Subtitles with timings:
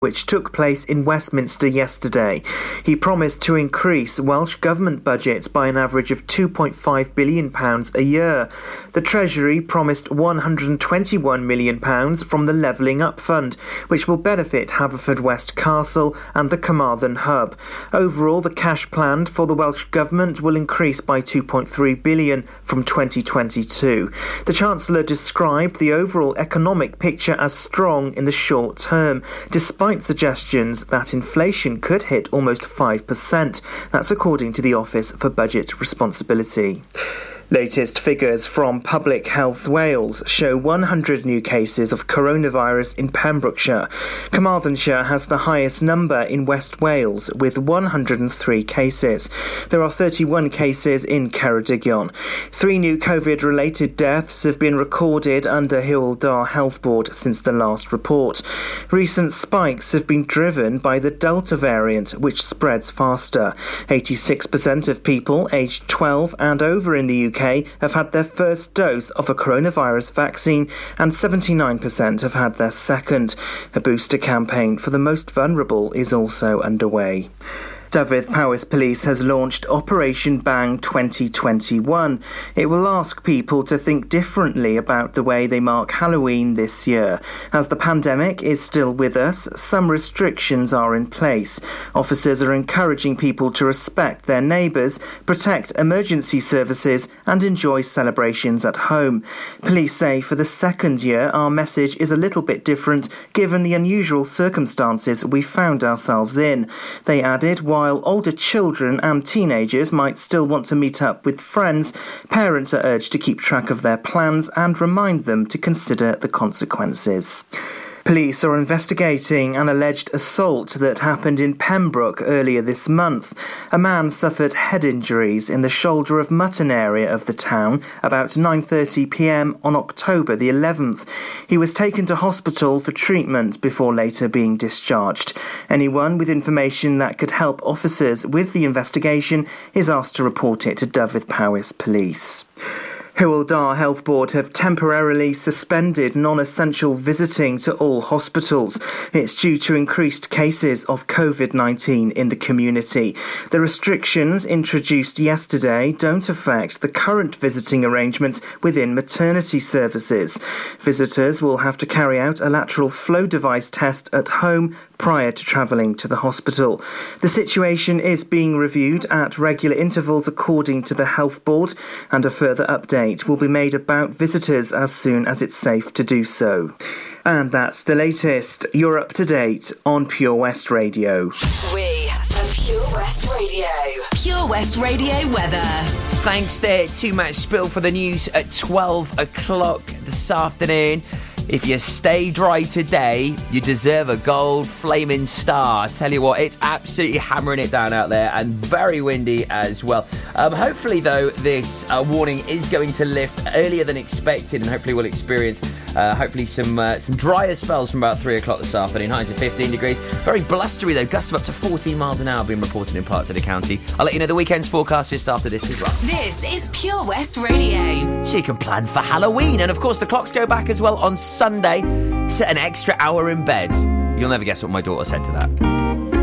[0.00, 2.42] which took place in Westminster yesterday.
[2.84, 7.54] He promised to increase Welsh Government budgets by an average of £2.5 billion
[7.94, 8.48] a year.
[8.94, 13.56] The Treasury promised £121 million from the Levelling Up Fund,
[13.88, 17.54] which will benefit Haverfordwest Castle and the Carmarthen Hub.
[17.92, 24.10] Overall, the cash planned for the Welsh Government will increase by £2.3 billion from 2022.
[24.46, 30.06] The Chancellor described the overall economic picture as strong in the short term, despite despite
[30.06, 33.60] suggestions that inflation could hit almost 5%.
[33.90, 36.80] That's according to the Office for Budget Responsibility.
[37.52, 43.88] Latest figures from Public Health Wales show 100 new cases of coronavirus in Pembrokeshire.
[44.30, 49.28] Carmarthenshire has the highest number in West Wales with 103 cases.
[49.70, 52.14] There are 31 cases in Ceredigion.
[52.52, 57.90] Three new COVID related deaths have been recorded under Hywel Health Board since the last
[57.90, 58.42] report.
[58.92, 63.56] Recent spikes have been driven by the Delta variant, which spreads faster.
[63.88, 67.39] 86% of people aged 12 and over in the UK
[67.80, 73.34] have had their first dose of a coronavirus vaccine and 79% have had their second.
[73.74, 77.30] A booster campaign for the most vulnerable is also underway.
[77.90, 82.22] Dyfed Powys Police has launched Operation Bang 2021.
[82.54, 87.20] It will ask people to think differently about the way they mark Halloween this year.
[87.52, 91.58] As the pandemic is still with us, some restrictions are in place.
[91.92, 98.76] Officers are encouraging people to respect their neighbours, protect emergency services, and enjoy celebrations at
[98.76, 99.24] home.
[99.62, 103.74] Police say for the second year, our message is a little bit different given the
[103.74, 106.68] unusual circumstances we found ourselves in.
[107.06, 111.92] They added, while older children and teenagers might still want to meet up with friends,
[112.28, 116.28] parents are urged to keep track of their plans and remind them to consider the
[116.28, 117.44] consequences.
[118.04, 123.34] Police are investigating an alleged assault that happened in Pembroke earlier this month.
[123.72, 128.30] A man suffered head injuries in the shoulder of mutton area of the town about
[128.30, 129.58] 9:30 p.m.
[129.62, 131.06] on October the 11th.
[131.46, 135.36] He was taken to hospital for treatment before later being discharged.
[135.68, 140.78] Anyone with information that could help officers with the investigation is asked to report it
[140.78, 142.44] to Dyfed Powys Police.
[143.20, 148.80] Dda Health Board have temporarily suspended non-essential visiting to all hospitals.
[149.12, 153.14] It's due to increased cases of COVID-19 in the community.
[153.50, 160.38] The restrictions introduced yesterday don't affect the current visiting arrangements within maternity services.
[160.80, 165.44] Visitors will have to carry out a lateral flow device test at home prior to
[165.44, 166.82] travelling to the hospital.
[167.22, 171.72] The situation is being reviewed at regular intervals according to the Health Board,
[172.12, 176.04] and a further update will be made about visitors as soon as it's safe to
[176.04, 176.74] do so.
[177.24, 178.66] And that's the latest.
[178.74, 181.30] You're up to date on Pure West Radio.
[181.72, 183.68] We are Pure West Radio.
[184.12, 185.62] Pure West Radio weather.
[186.22, 191.02] Thanks there to Matt Spill for the news at 12 o'clock this afternoon.
[191.52, 195.82] If you stay dry today, you deserve a gold flaming star.
[195.82, 199.82] I tell you what, it's absolutely hammering it down out there and very windy as
[199.82, 200.06] well.
[200.36, 204.94] Um, hopefully, though, this uh, warning is going to lift earlier than expected, and hopefully,
[204.94, 205.58] we'll experience
[205.96, 209.10] uh, hopefully some uh, some drier spells from about three o'clock this afternoon.
[209.10, 209.98] Highs of 15 degrees.
[210.24, 213.30] Very blustery though, gusts of up to 14 miles an hour being reported in parts
[213.30, 213.80] of the county.
[213.98, 215.92] I'll let you know the weekend's forecast just after this as well.
[216.02, 218.22] This is Pure West Radio.
[218.24, 220.96] So you can plan for Halloween, and of course the clocks go back as well
[220.96, 221.80] on Sunday.
[222.28, 223.72] Set an extra hour in bed.
[224.18, 226.19] You'll never guess what my daughter said to that.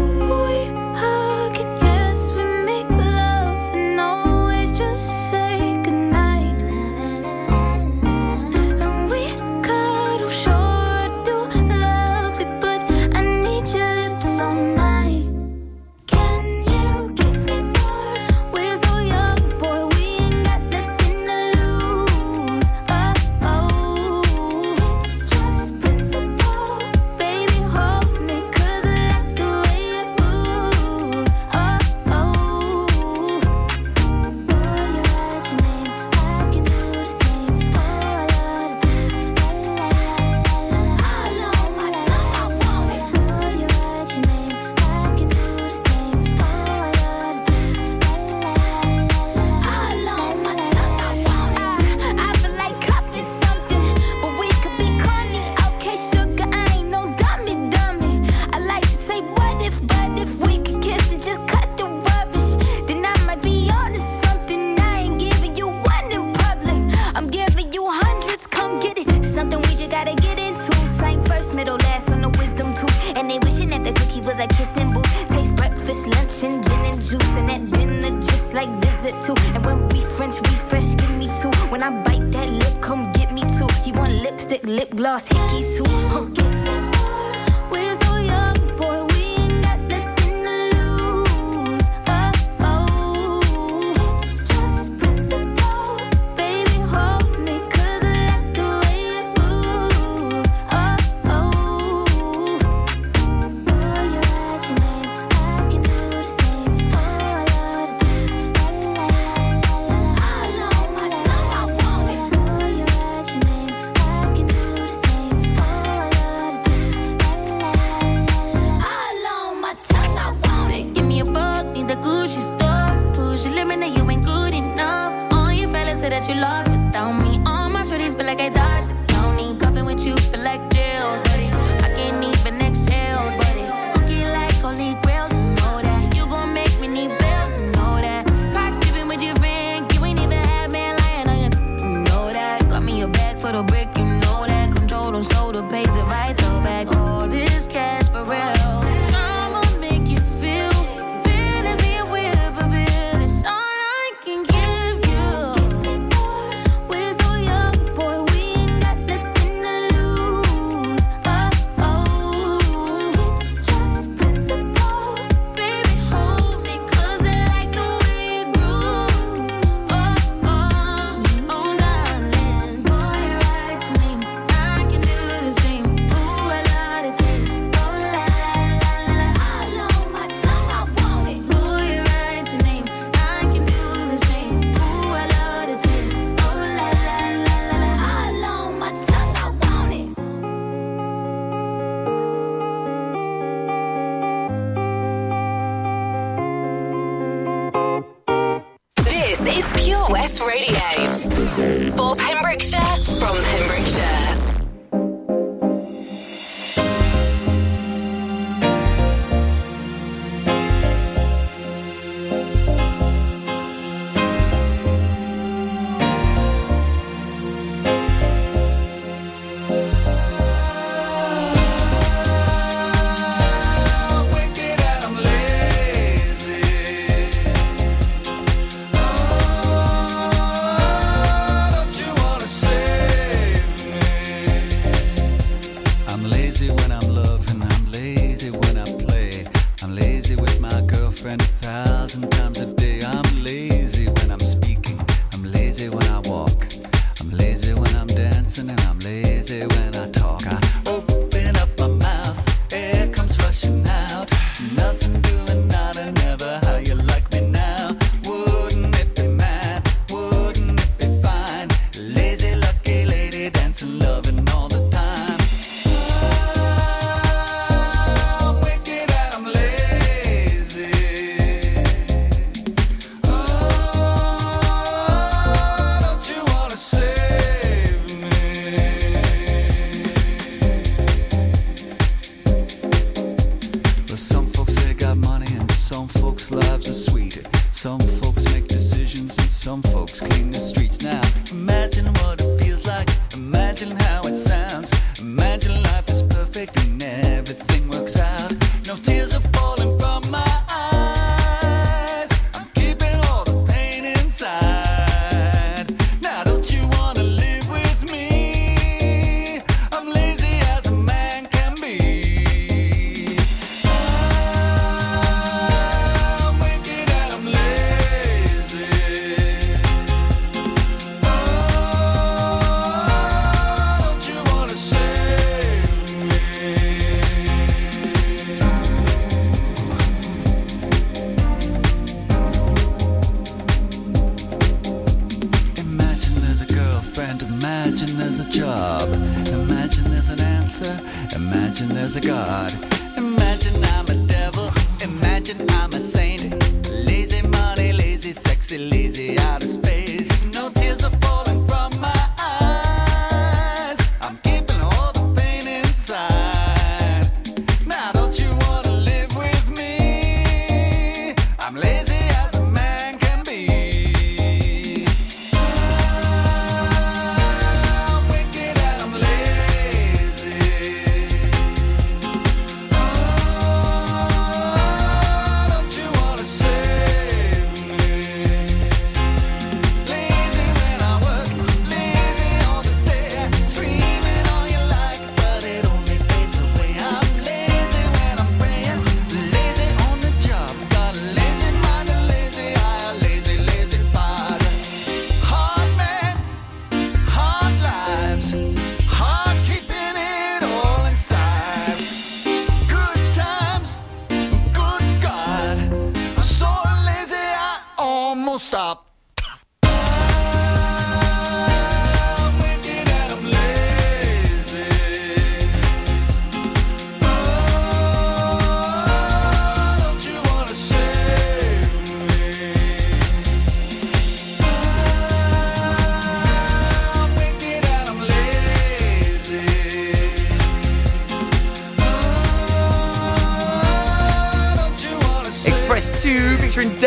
[338.28, 339.04] there's a job.
[339.48, 341.00] Imagine there's an answer.
[341.34, 342.74] Imagine there's a God.
[343.16, 344.70] Imagine I'm a devil.
[345.02, 346.37] Imagine I'm a saint.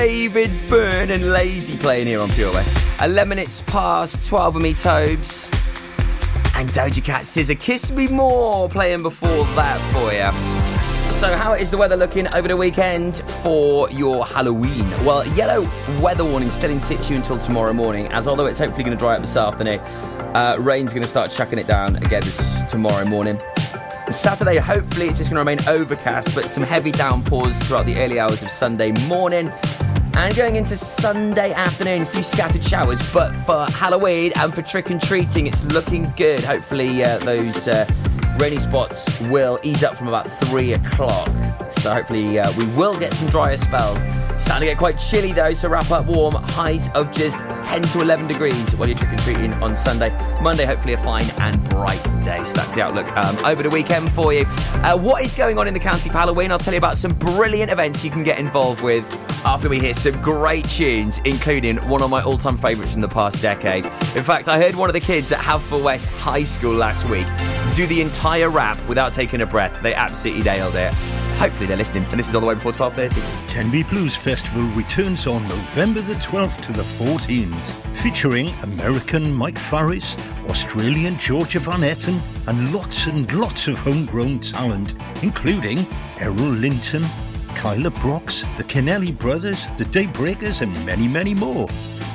[0.01, 3.03] David Byrne and Lazy playing here on Pure West.
[3.03, 5.51] 11 minutes past 12 of me, Tobes.
[6.55, 11.07] And Doja Cat SZA Kiss Me More playing before that for you.
[11.07, 14.89] So, how is the weather looking over the weekend for your Halloween?
[15.05, 15.69] Well, yellow
[16.01, 19.17] weather warning still in situ until tomorrow morning, as although it's hopefully going to dry
[19.17, 19.81] up this afternoon,
[20.35, 23.39] uh, rain's going to start chucking it down again this tomorrow morning.
[24.11, 28.19] Saturday, hopefully, it's just going to remain overcast, but some heavy downpours throughout the early
[28.19, 29.53] hours of Sunday morning.
[30.15, 33.01] And going into Sunday afternoon, a few scattered showers.
[33.13, 36.45] But for Halloween and for trick and treating, it's looking good.
[36.45, 37.87] Hopefully, uh, those uh,
[38.41, 41.29] rainy spots will ease up from about three o'clock.
[41.71, 44.01] So hopefully, uh, we will get some drier spells.
[44.43, 46.35] Starting to get quite chilly though, so wrap up warm.
[46.35, 50.09] Highs of just 10 to 11 degrees while you're trick and treating on Sunday.
[50.41, 52.43] Monday, hopefully, a fine and bright day.
[52.45, 54.47] So that's the outlook um, over the weekend for you.
[54.47, 56.51] Uh, what is going on in the county for Halloween?
[56.51, 59.05] I'll tell you about some brilliant events you can get involved with
[59.45, 63.09] after we hear some great tunes, including one of my all time favourites from the
[63.09, 63.85] past decade.
[63.85, 67.27] In fact, I heard one of the kids at Haverfordwest High School last week
[67.75, 69.83] do the entire rap without taking a breath.
[69.83, 70.95] They absolutely nailed it.
[71.41, 73.49] Hopefully they're listening, and this is all the way before 12.30.
[73.49, 80.17] Tenby Blues Festival returns on November the 12th to the 14th, featuring American Mike Farris,
[80.49, 85.85] Australian Georgia Van Etten, and lots and lots of homegrown talent, including
[86.21, 87.05] Errol Linton,
[87.55, 91.69] Kyla Brox, the Kennelly Brothers, the Daybreakers, and many, many more.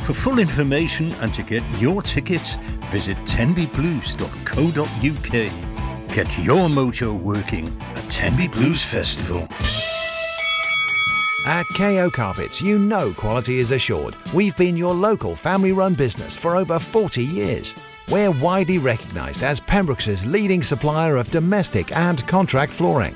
[0.05, 2.55] For full information and to get your tickets,
[2.91, 5.64] visit tenbyblues.co.uk.
[6.13, 9.47] Get your mojo working at Tenby Blues Festival.
[11.45, 14.15] At KO Carpets, you know quality is assured.
[14.33, 17.75] We've been your local family run business for over 40 years.
[18.09, 23.15] We're widely recognised as Pembroke's leading supplier of domestic and contract flooring.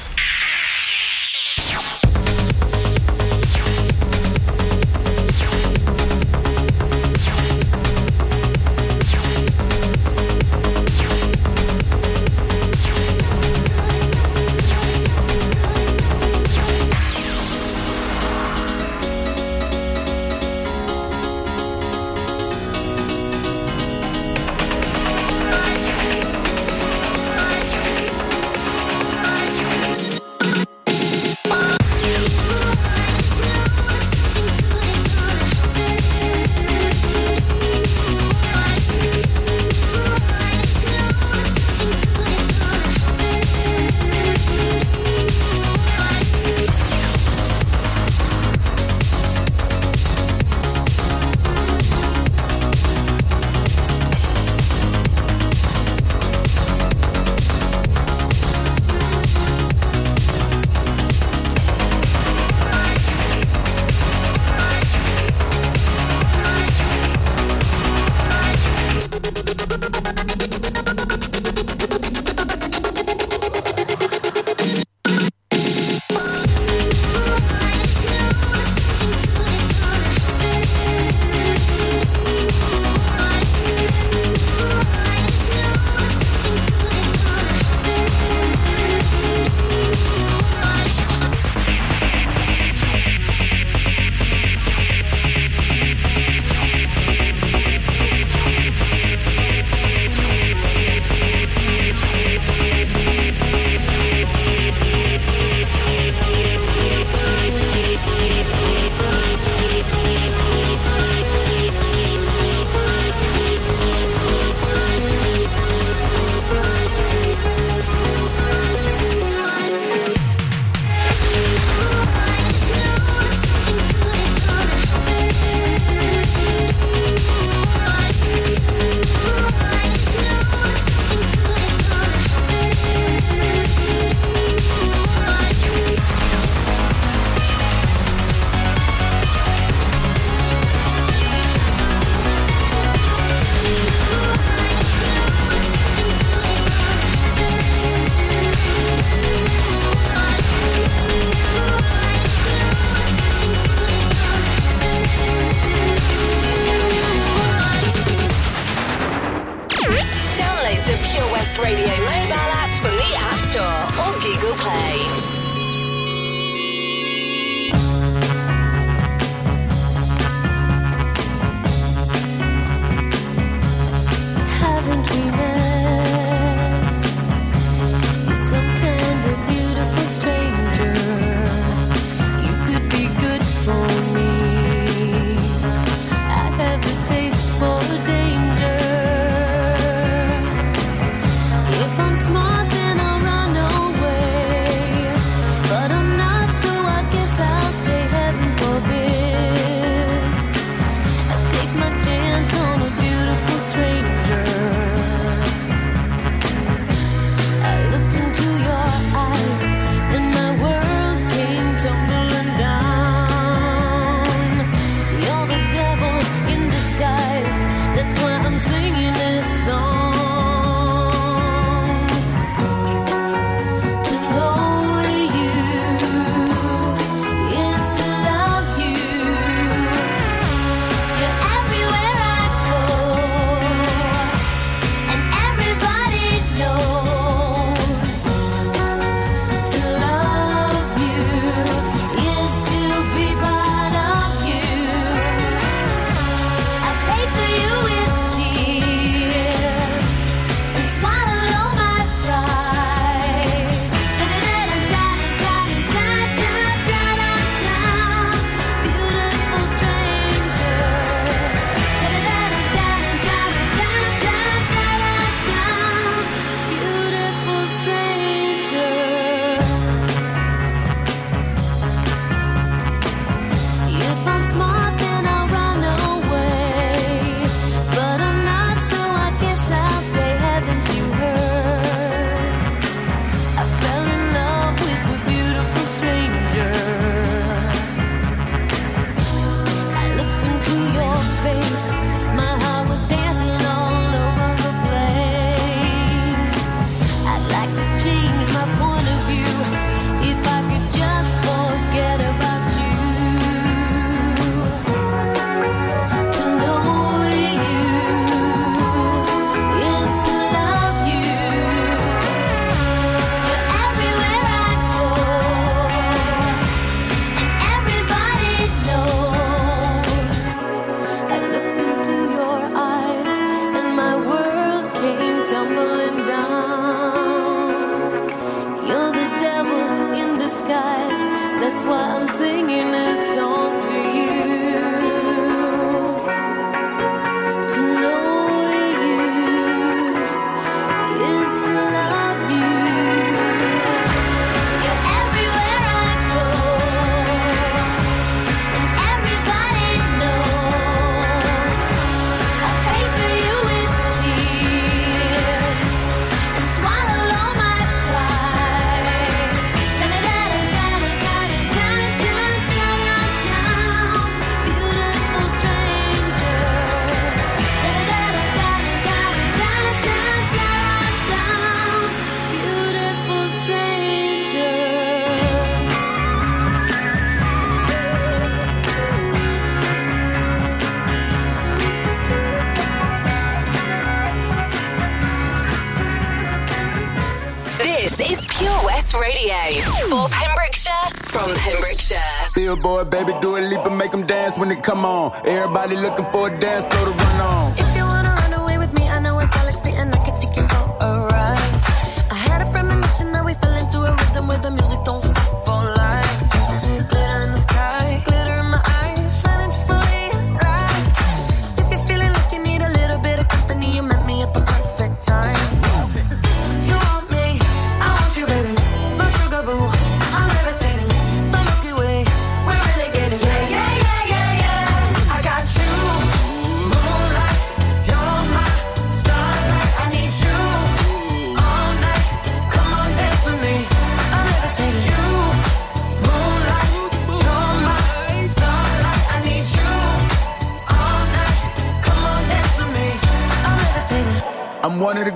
[393.39, 395.31] Do a leap and make them dance when they come on.
[395.45, 397.90] Everybody looking for a dance floor to run on.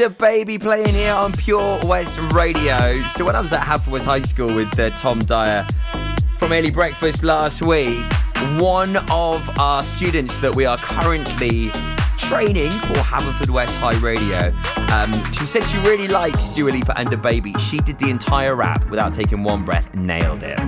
[0.00, 3.02] DaBaby playing here on Pure West Radio.
[3.02, 5.66] So when I was at Haverford High School with uh, Tom Dyer
[6.38, 8.02] from Early Breakfast last week,
[8.58, 11.68] one of our students that we are currently
[12.16, 14.54] training for Haverfordwest High Radio,
[14.90, 17.60] um, she said she really likes Dua Lipa and DaBaby.
[17.60, 20.58] She did the entire rap without taking one breath, nailed it.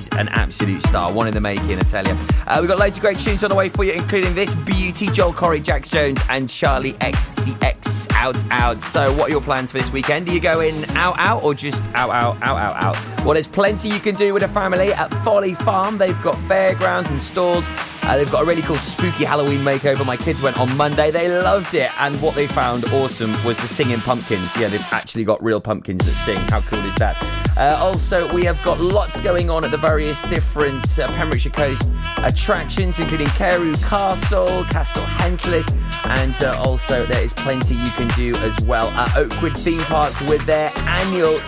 [0.00, 2.16] She's an absolute star, one in the making, I tell you.
[2.46, 5.08] Uh, we've got loads of great tunes on the way for you, including this beauty,
[5.08, 8.80] Joel Corry, Jax Jones, and Charli XCX out, out.
[8.80, 10.30] So, what are your plans for this weekend?
[10.30, 13.26] Are you going out, out, or just out, out, out, out, out?
[13.26, 15.98] Well, there's plenty you can do with a family at Folly Farm.
[15.98, 17.66] They've got fairgrounds and stores.
[18.02, 20.04] Uh, they've got a really cool spooky Halloween makeover.
[20.04, 21.10] My kids went on Monday.
[21.10, 21.90] They loved it.
[22.00, 24.56] And what they found awesome was the singing pumpkins.
[24.58, 26.38] Yeah, they've actually got real pumpkins that sing.
[26.48, 27.16] How cool is that?
[27.56, 31.90] Uh, also, we have got lots going on at the various different uh, Pembrokeshire Coast
[32.18, 35.70] attractions, including Carew Castle, Castell Henllys,
[36.06, 40.18] and uh, also there is plenty you can do as well at Oakwood Theme Park
[40.20, 41.38] with their annual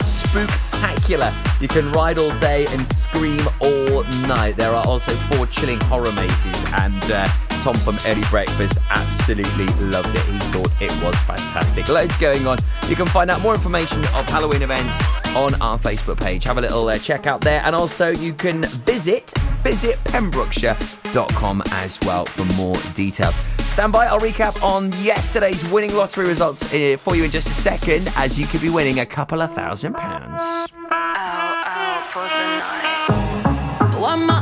[0.83, 1.33] Spooktacular.
[1.61, 4.57] You can ride all day and scream all night.
[4.57, 7.29] There are also four chilling horror mazes, and uh,
[7.63, 10.25] Tom from Early Breakfast absolutely loved it.
[10.25, 11.89] He thought it was fantastic.
[11.89, 12.59] Loads going on.
[12.89, 15.01] You can find out more information of Halloween events
[15.37, 16.43] on our Facebook page.
[16.43, 22.01] Have a little uh, check out there, and also you can visit visit pembrokeshire.com as
[22.03, 23.37] well for more details.
[23.59, 27.55] Stand by, I'll recap on yesterday's winning lottery results uh, for you in just a
[27.55, 30.43] second, as you could be winning a couple of thousand pounds.
[34.03, 34.42] Why am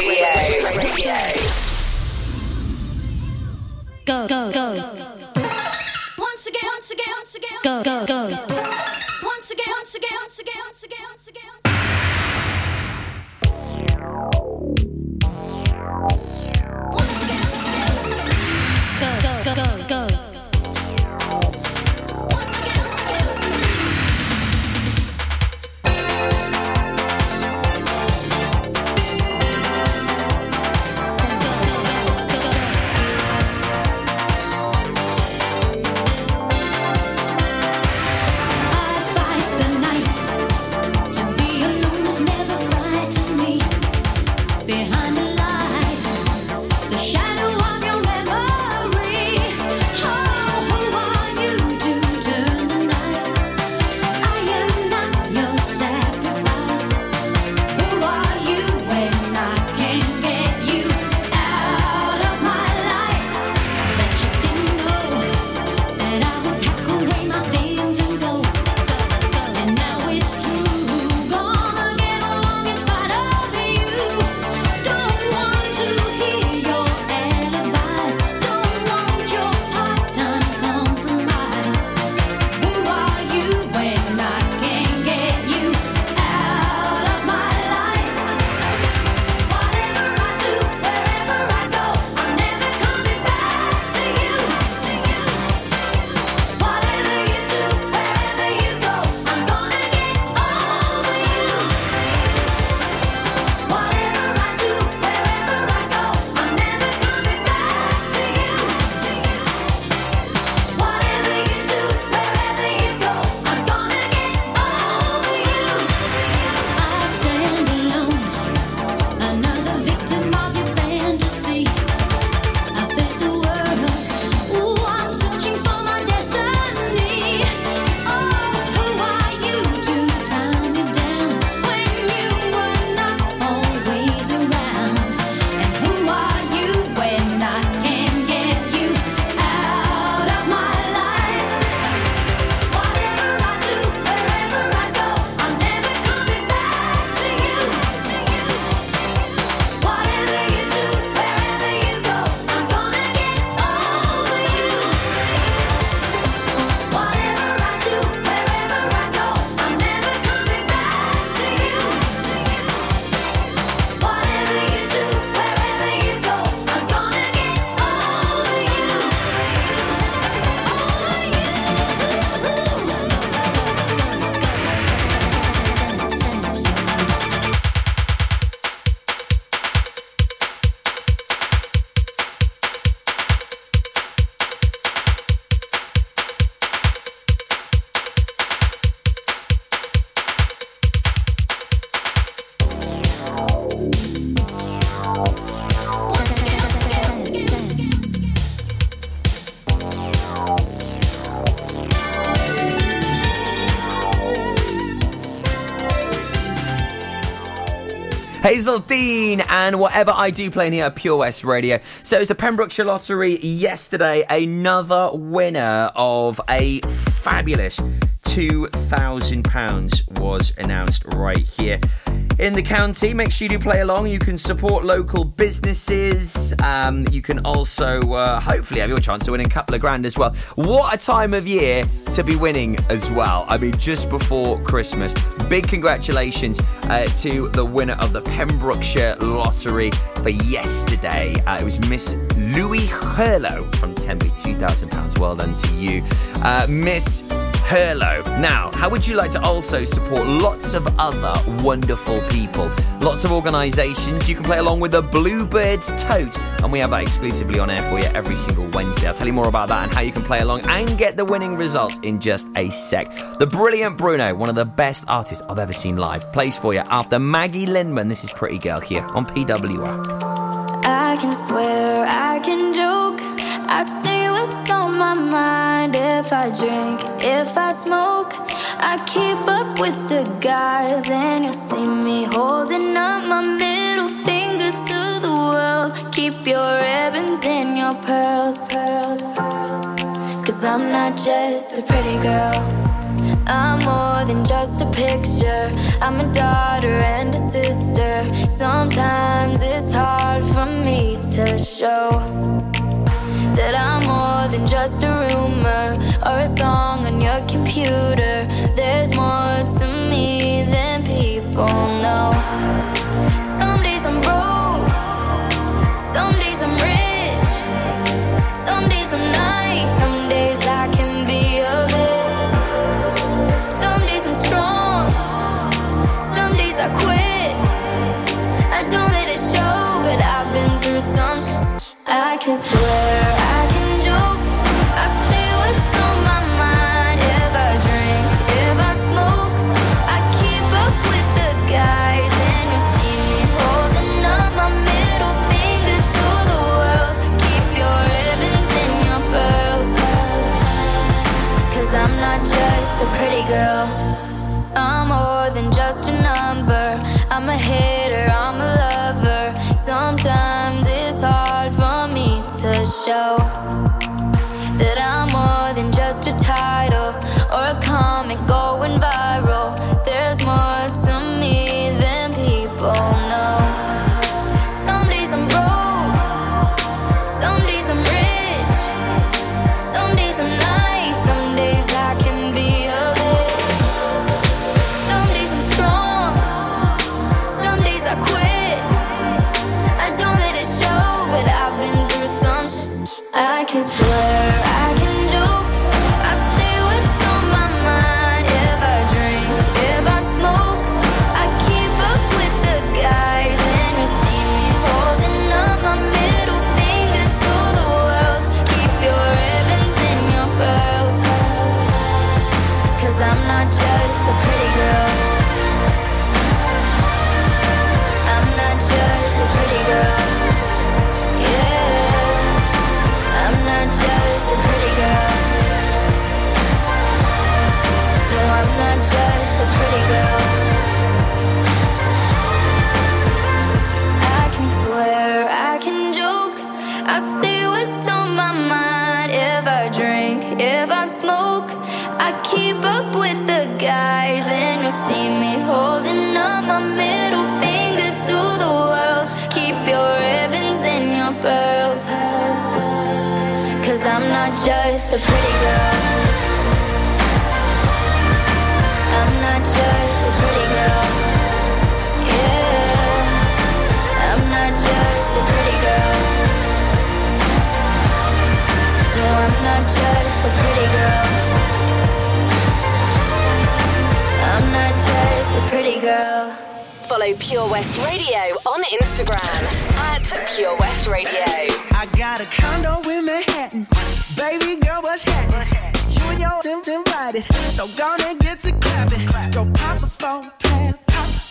[0.00, 0.24] Radio.
[0.78, 1.14] Radio.
[4.06, 4.66] Go, go, go.
[6.16, 7.58] Once again, once again, once again.
[7.62, 8.28] Go, go, go.
[9.22, 11.50] Once again, once again, once again, once again, once again.
[19.00, 20.09] Go, go, go, go, go.
[208.50, 211.78] Hazell Dean, and whatever I do playing here at Pure West Radio.
[212.02, 217.78] So it's the Pembrokeshire Lottery yesterday, another winner of a fabulous
[218.24, 221.78] £2,000 was announced right here
[222.40, 223.12] in the county.
[223.12, 224.06] Make sure you do play along.
[224.06, 226.54] You can support local businesses.
[226.62, 230.06] Um, you can also uh, hopefully have your chance to win a couple of grand
[230.06, 230.34] as well.
[230.54, 233.44] What a time of year to be winning as well.
[233.48, 235.14] I mean, just before Christmas.
[235.48, 241.34] Big congratulations uh, to the winner of the Pembrokeshire Lottery for yesterday.
[241.46, 245.18] Uh, it was Miss Louis Hurlo from Tenby, £2,000.
[245.18, 246.02] Well done to you.
[246.42, 247.22] Uh, Miss
[247.70, 252.68] Now, how would you like to also support lots of other wonderful people?
[253.00, 254.28] Lots of organisations.
[254.28, 257.80] You can play along with the Bluebirds Tote, and we have that exclusively on air
[257.88, 259.06] for you every single Wednesday.
[259.06, 261.24] I'll tell you more about that and how you can play along and get the
[261.24, 263.08] winning results in just a sec.
[263.38, 266.80] The brilliant Bruno, one of the best artists I've ever seen live, plays for you
[266.80, 268.08] after Maggie Lindemann.
[268.08, 270.82] This is Pretty Girl here on PWR.
[270.84, 273.20] I can swear, I can joke.
[273.70, 274.09] I say
[275.30, 278.32] mind if I drink, if I smoke.
[278.92, 284.72] I keep up with the guys, and you'll see me holding up my middle finger
[284.88, 285.90] to the world.
[286.12, 288.66] Keep your ribbons and your pearls.
[290.44, 292.60] Cause I'm not just a pretty girl.
[293.46, 295.66] I'm more than just a picture.
[296.00, 298.14] I'm a daughter and a sister.
[298.50, 302.69] Sometimes it's hard for me to show
[303.56, 308.46] that I'm more than just a rumor or a song on your computer.
[308.76, 311.66] There's more to me than people
[312.04, 312.32] know.
[313.58, 314.88] Some days I'm broke,
[316.14, 317.50] some days I'm rich,
[318.48, 323.66] some days I'm nice, some days I can be a bit.
[323.66, 325.12] Some days I'm strong,
[326.34, 327.54] some days I quit.
[328.78, 331.38] I don't let it show, but I've been through some.
[332.06, 333.29] I can swear,
[455.00, 455.94] just a pretty girl.
[459.16, 461.04] I'm not just a pretty girl.
[462.28, 463.04] Yeah.
[464.28, 466.16] I'm not just a pretty girl.
[469.16, 471.26] No, I'm not just a pretty girl.
[474.52, 476.50] I'm not just a pretty girl.
[477.08, 479.62] Follow Pure West Radio on Instagram
[479.96, 480.22] at
[480.54, 481.44] Pure West Radio.
[481.92, 483.99] I got a condo in Manhattan.
[484.40, 485.68] Baby girl, what's happening?
[486.08, 487.44] You and your Tim invited.
[487.70, 489.26] So gonna get to clapping.
[489.52, 490.50] Go pop a plan.
[490.60, 491.09] Pop,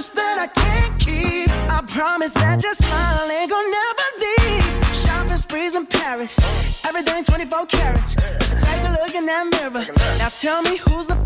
[0.00, 1.50] promise that I can't keep.
[1.70, 4.96] I promise that your smile ain't gonna never leave.
[4.96, 6.38] Shopping sprees in Paris.
[6.88, 8.14] Everything 24 carats.
[8.14, 9.84] Take a look in that mirror.
[10.16, 11.16] Now tell me who's the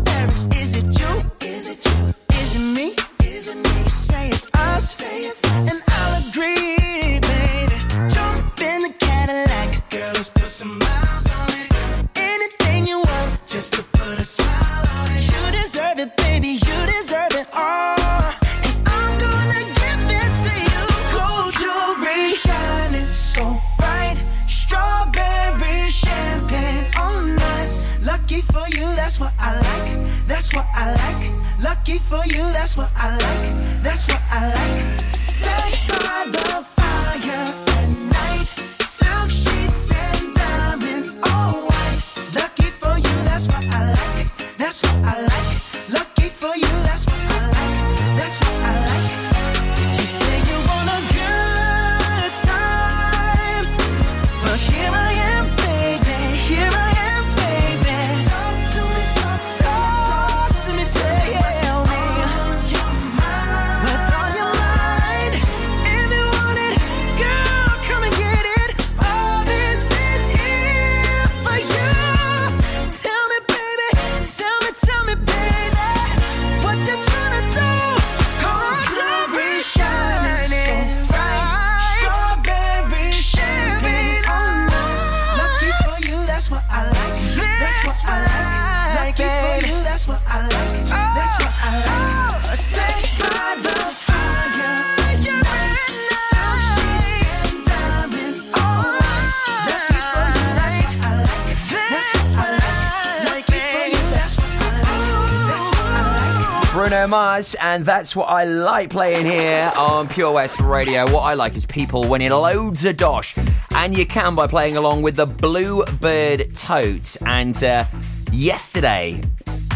[107.07, 111.03] Mars, and that's what I like playing here on Pure West Radio.
[111.11, 113.37] What I like is people winning loads of dosh,
[113.71, 117.17] and you can by playing along with the Bluebird Tote.
[117.25, 117.85] And uh,
[118.31, 119.21] yesterday,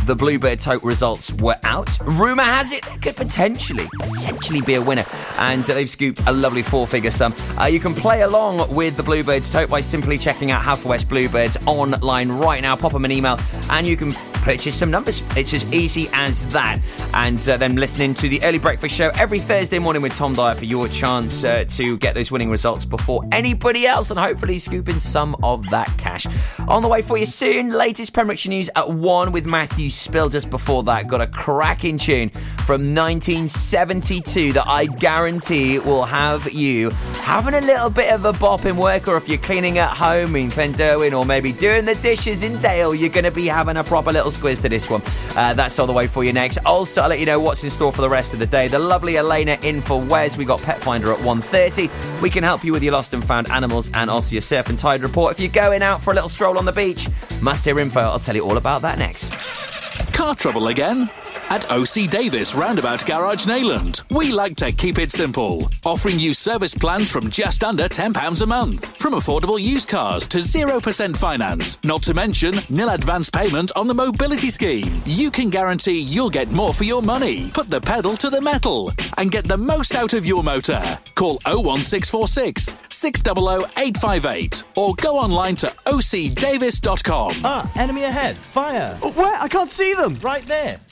[0.05, 1.99] the Bluebird Tote results were out.
[2.03, 5.05] Rumour has it could potentially, potentially be a winner,
[5.37, 7.33] and uh, they've scooped a lovely four-figure sum.
[7.59, 11.09] Uh, you can play along with the Bluebirds Tote by simply checking out Half West
[11.09, 12.75] Bluebirds online right now.
[12.75, 15.21] Pop them an email, and you can purchase some numbers.
[15.35, 16.79] It's as easy as that.
[17.13, 20.55] And uh, then listening to the early breakfast show every Thursday morning with Tom Dyer
[20.55, 24.99] for your chance uh, to get those winning results before anybody else, and hopefully scooping
[24.99, 26.27] some of that cash.
[26.67, 27.69] On the way for you soon.
[27.69, 30.29] Latest Pembrokeshire news at one with Matthew Spill.
[30.29, 32.29] Just before that, got a cracking tune
[32.65, 36.89] from 1972 that I guarantee will have you
[37.21, 40.35] having a little bit of a bop in work, or if you're cleaning at home
[40.35, 43.83] in Clunderwen, or maybe doing the dishes in Dale, you're going to be having a
[43.83, 45.01] proper little squiz to this one.
[45.35, 46.57] Uh, that's all the way for you next.
[46.65, 48.67] Also, I'll let you know what's in store for the rest of the day.
[48.67, 50.37] The lovely Elena in for Wes.
[50.37, 52.21] We got Pet Finder at 1.30.
[52.21, 54.77] We can help you with your lost and found animals and also your surf and
[54.77, 55.33] tide report.
[55.33, 57.07] If you're going out for a little stroll on the beach,
[57.41, 58.01] must hear info.
[58.01, 59.29] I'll tell you all about that next.
[60.13, 61.09] Car trouble again?
[61.51, 66.75] At OC Davis Roundabout Garage Neyland, we like to keep it simple, offering you service
[66.75, 68.95] plans from just under £10 a month.
[68.95, 73.95] From affordable used cars to 0% finance, not to mention nil advance payment on the
[73.95, 74.93] mobility scheme.
[75.05, 77.49] You can guarantee you'll get more for your money.
[77.49, 80.99] Put the pedal to the metal and get the most out of your motor.
[81.15, 87.41] Call 01646 600 858 or go online to ocdavis.com.
[87.43, 88.37] Ah, enemy ahead.
[88.37, 88.93] Fire.
[88.97, 89.41] Where?
[89.41, 90.13] I can't see them.
[90.21, 90.79] Right there.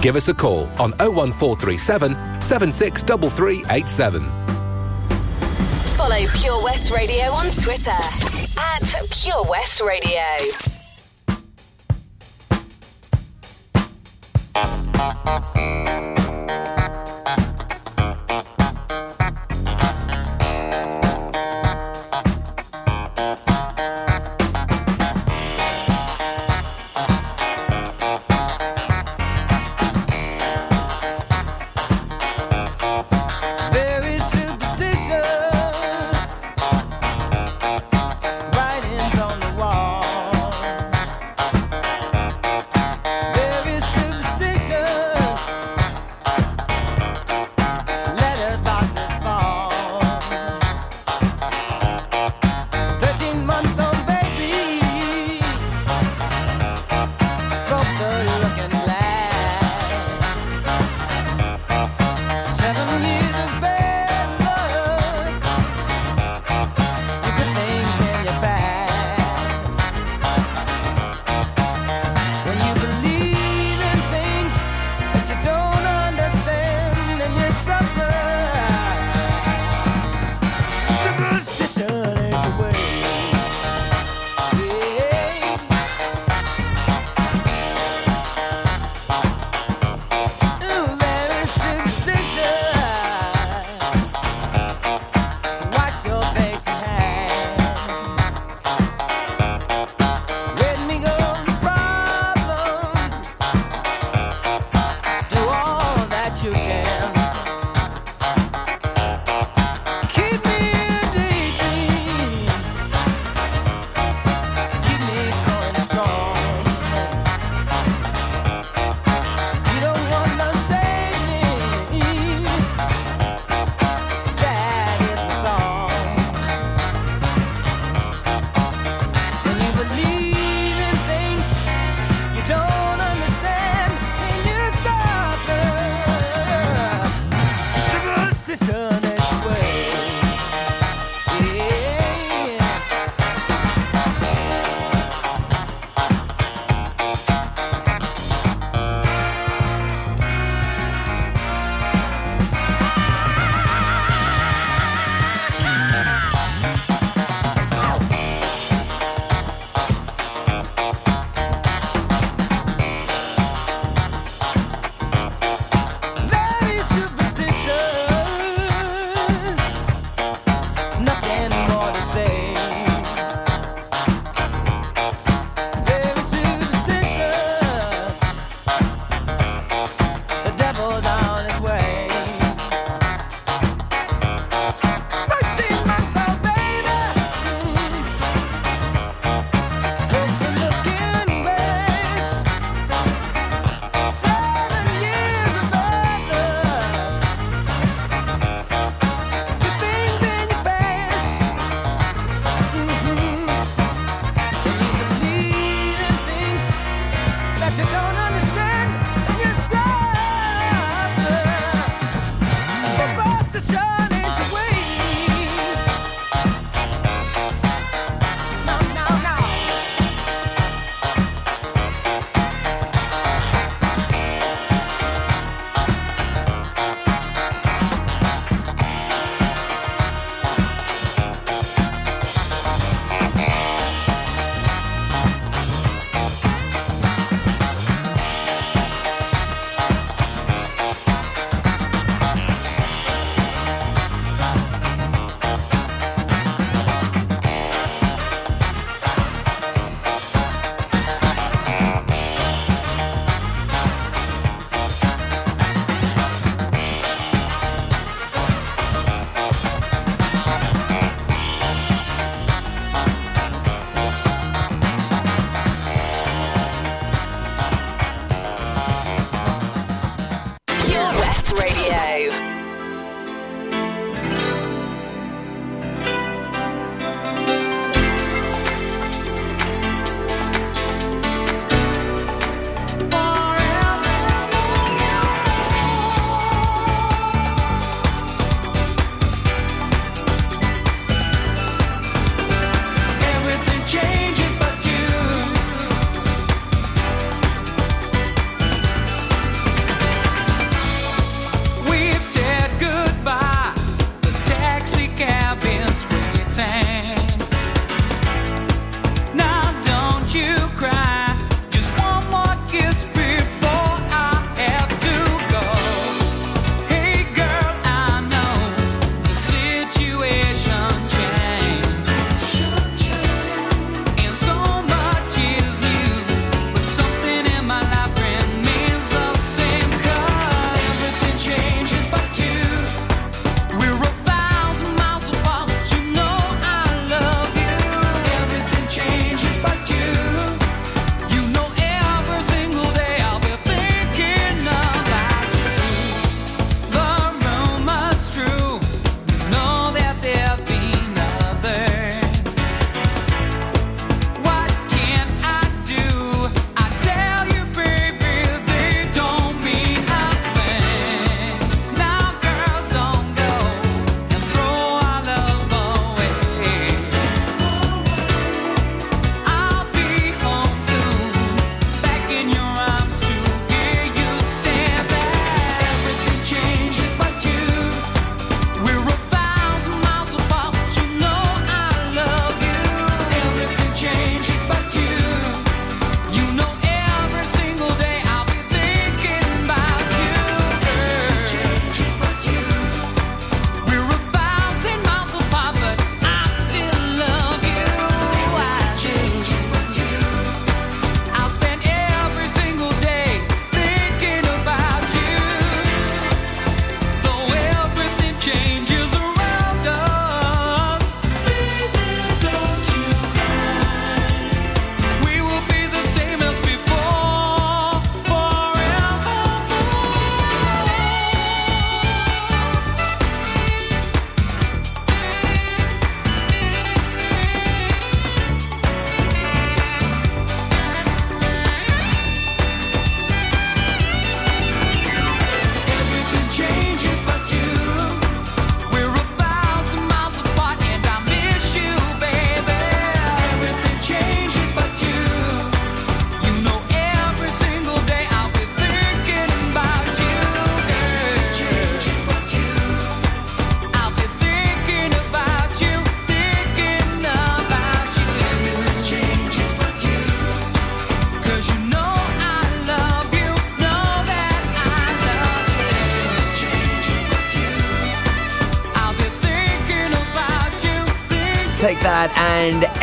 [0.00, 4.22] Give us a call on 01437 763387.
[5.96, 8.80] Follow Pure West Radio on Twitter at
[9.10, 10.24] Pure West Radio.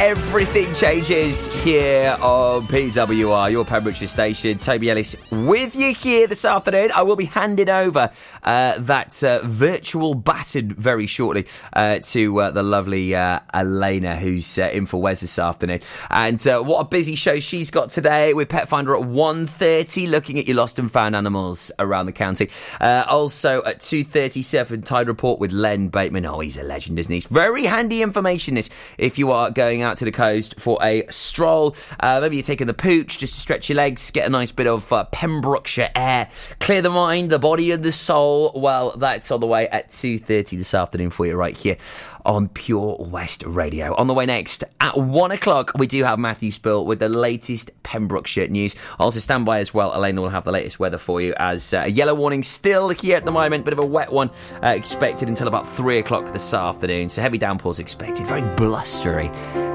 [0.08, 4.58] Everything changes here on PWR, your Pembrokeshire station.
[4.58, 6.91] Toby Ellis with you here this afternoon.
[6.95, 8.10] I will be handing over
[8.48, 14.70] that uh, virtual baton very shortly uh, to uh, the lovely uh, Elena, who's uh,
[14.74, 15.82] in for Wes this afternoon.
[16.10, 20.39] And uh, what a busy show she's got today with Pet Finder at 1.30, looking
[20.39, 22.50] at your lost and found animals around the county.
[22.80, 26.26] Uh, also at 2.37, Tide Report with Len Bateman.
[26.26, 27.20] Oh, he's a legend, isn't he?
[27.30, 31.76] Very handy information, this, if you are going out to the coast for a stroll.
[32.00, 34.68] Uh, maybe you're taking the pooch just to stretch your legs, get a nice bit
[34.68, 36.30] of uh, Pembrokeshire air,
[36.60, 38.37] clear the mind, the body, and the soul.
[38.56, 41.78] Well, that's on the way at 2.30 this afternoon for you right here
[42.26, 43.96] on Pure West Radio.
[43.96, 47.72] On the way next, at one o'clock, we do have Matthew Spill with the latest
[47.84, 48.76] Pembrokeshire news.
[49.00, 49.94] Also, stand by as well.
[49.94, 53.18] Elena will have the latest weather for you as uh, a yellow warning still here
[53.18, 54.30] at the moment, bit of a wet one
[54.62, 57.10] uh, expected until about three o'clock this afternoon.
[57.10, 59.30] So, heavy downpours expected, very blustery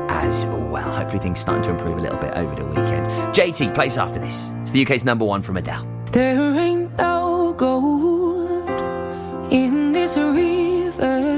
[0.08, 0.90] as well.
[0.90, 3.06] Hopefully, things starting to improve a little bit over the weekend.
[3.34, 4.50] JT plays after this.
[4.62, 5.86] It's the UK's number one from Adele.
[6.12, 8.01] There ain't no gold
[9.52, 11.31] in this river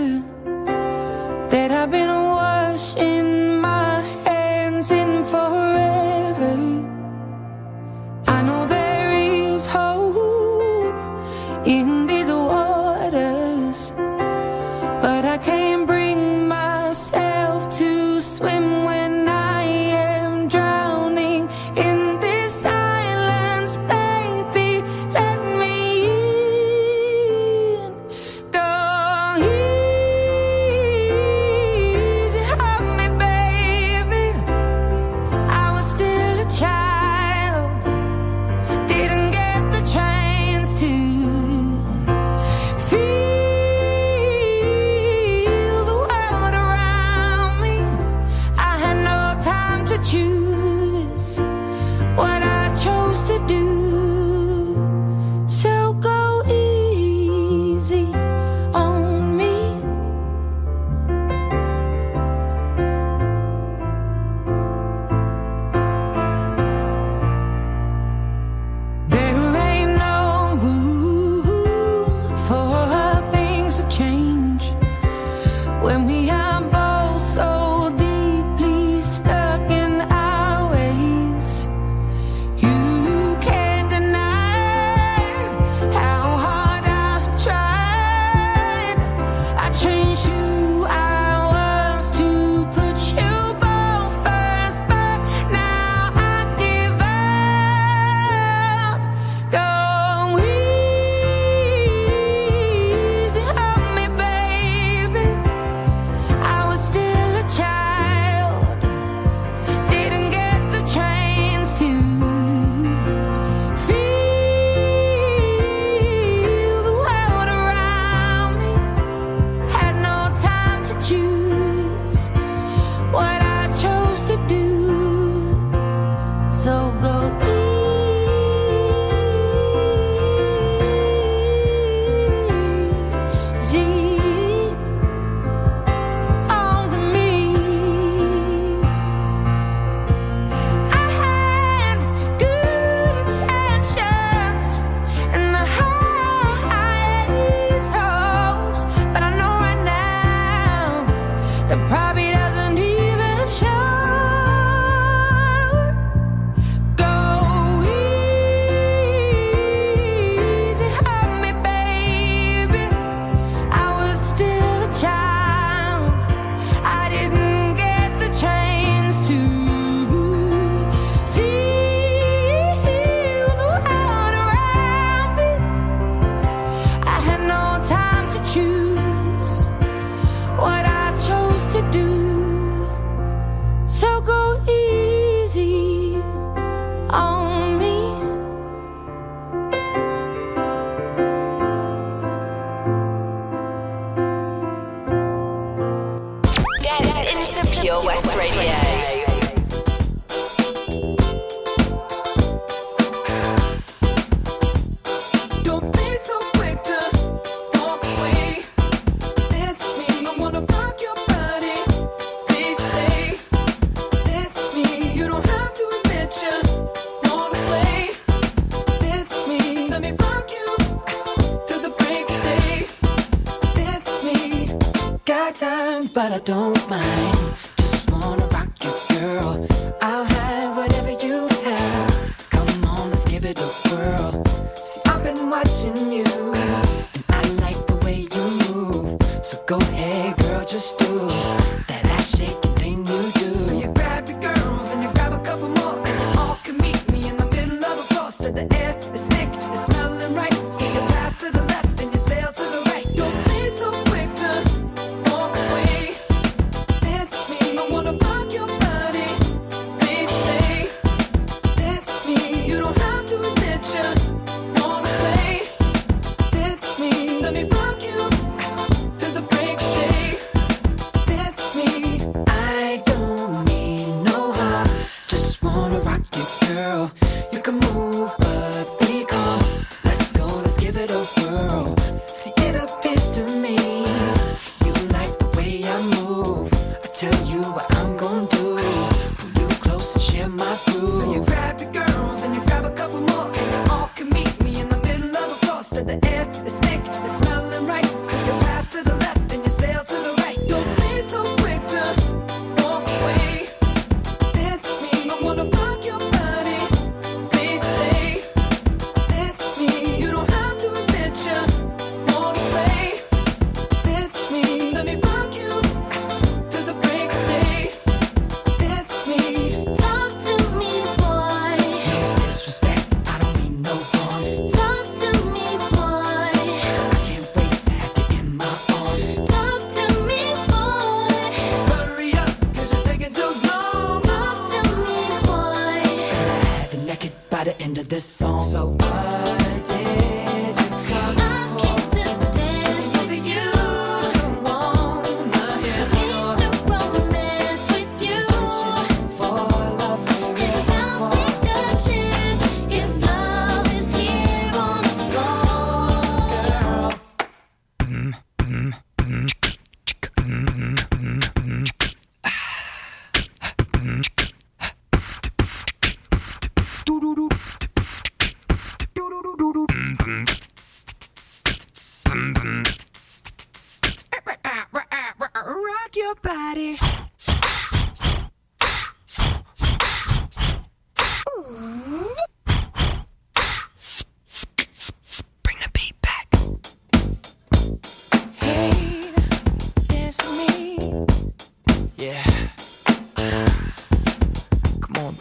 [281.25, 281.94] world.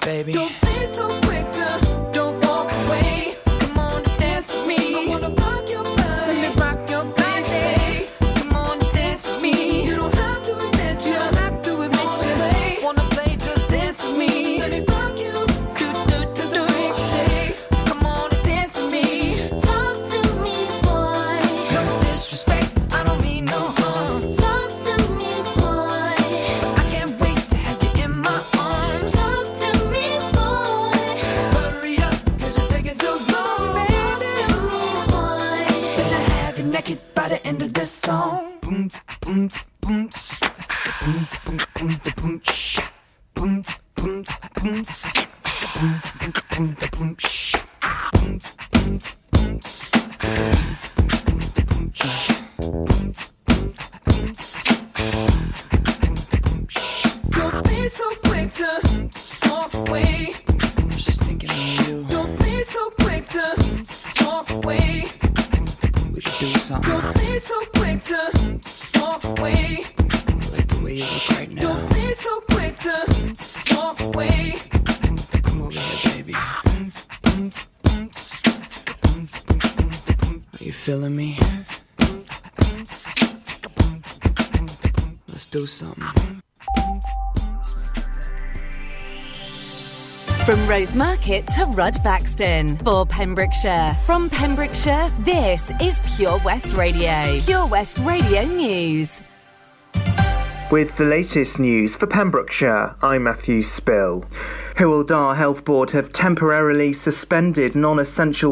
[0.06, 0.73] baby.
[90.74, 93.96] Rosemarket to Rudd Baxton for Pembrokeshire.
[94.08, 97.40] From Pembrokeshire, this is Pure West Radio.
[97.42, 99.22] Pure West Radio News.
[100.72, 104.26] With the latest news for Pembrokeshire, I'm Matthew Spill.
[104.76, 108.52] Hywel Dda Health Board have temporarily suspended non essential